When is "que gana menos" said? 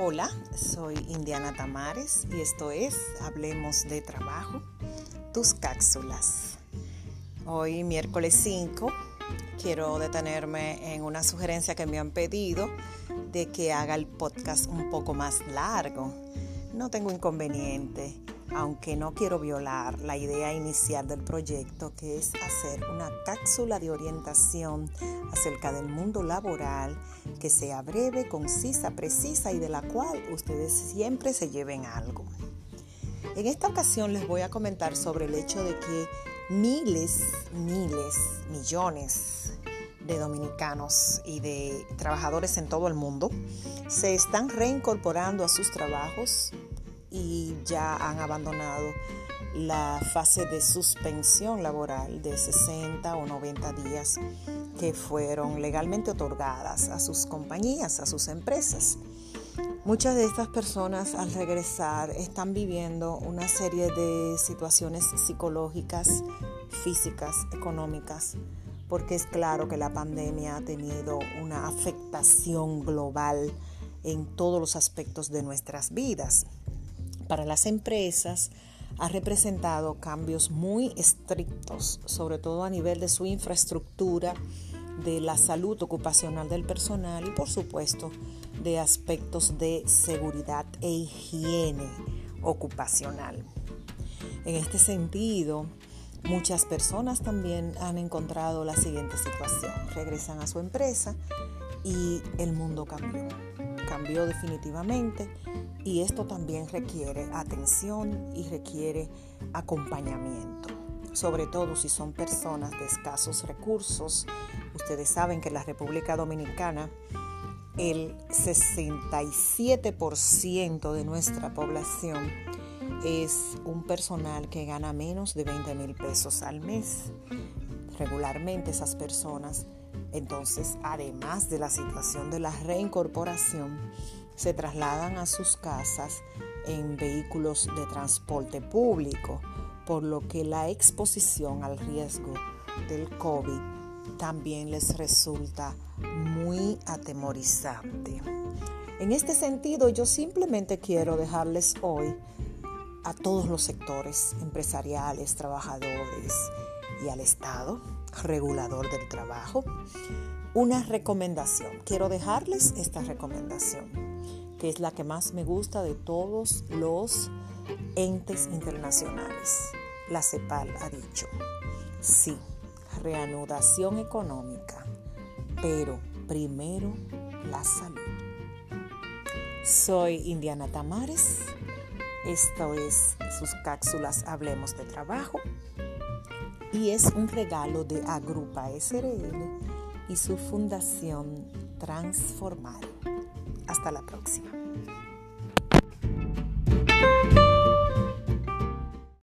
124.48-125.34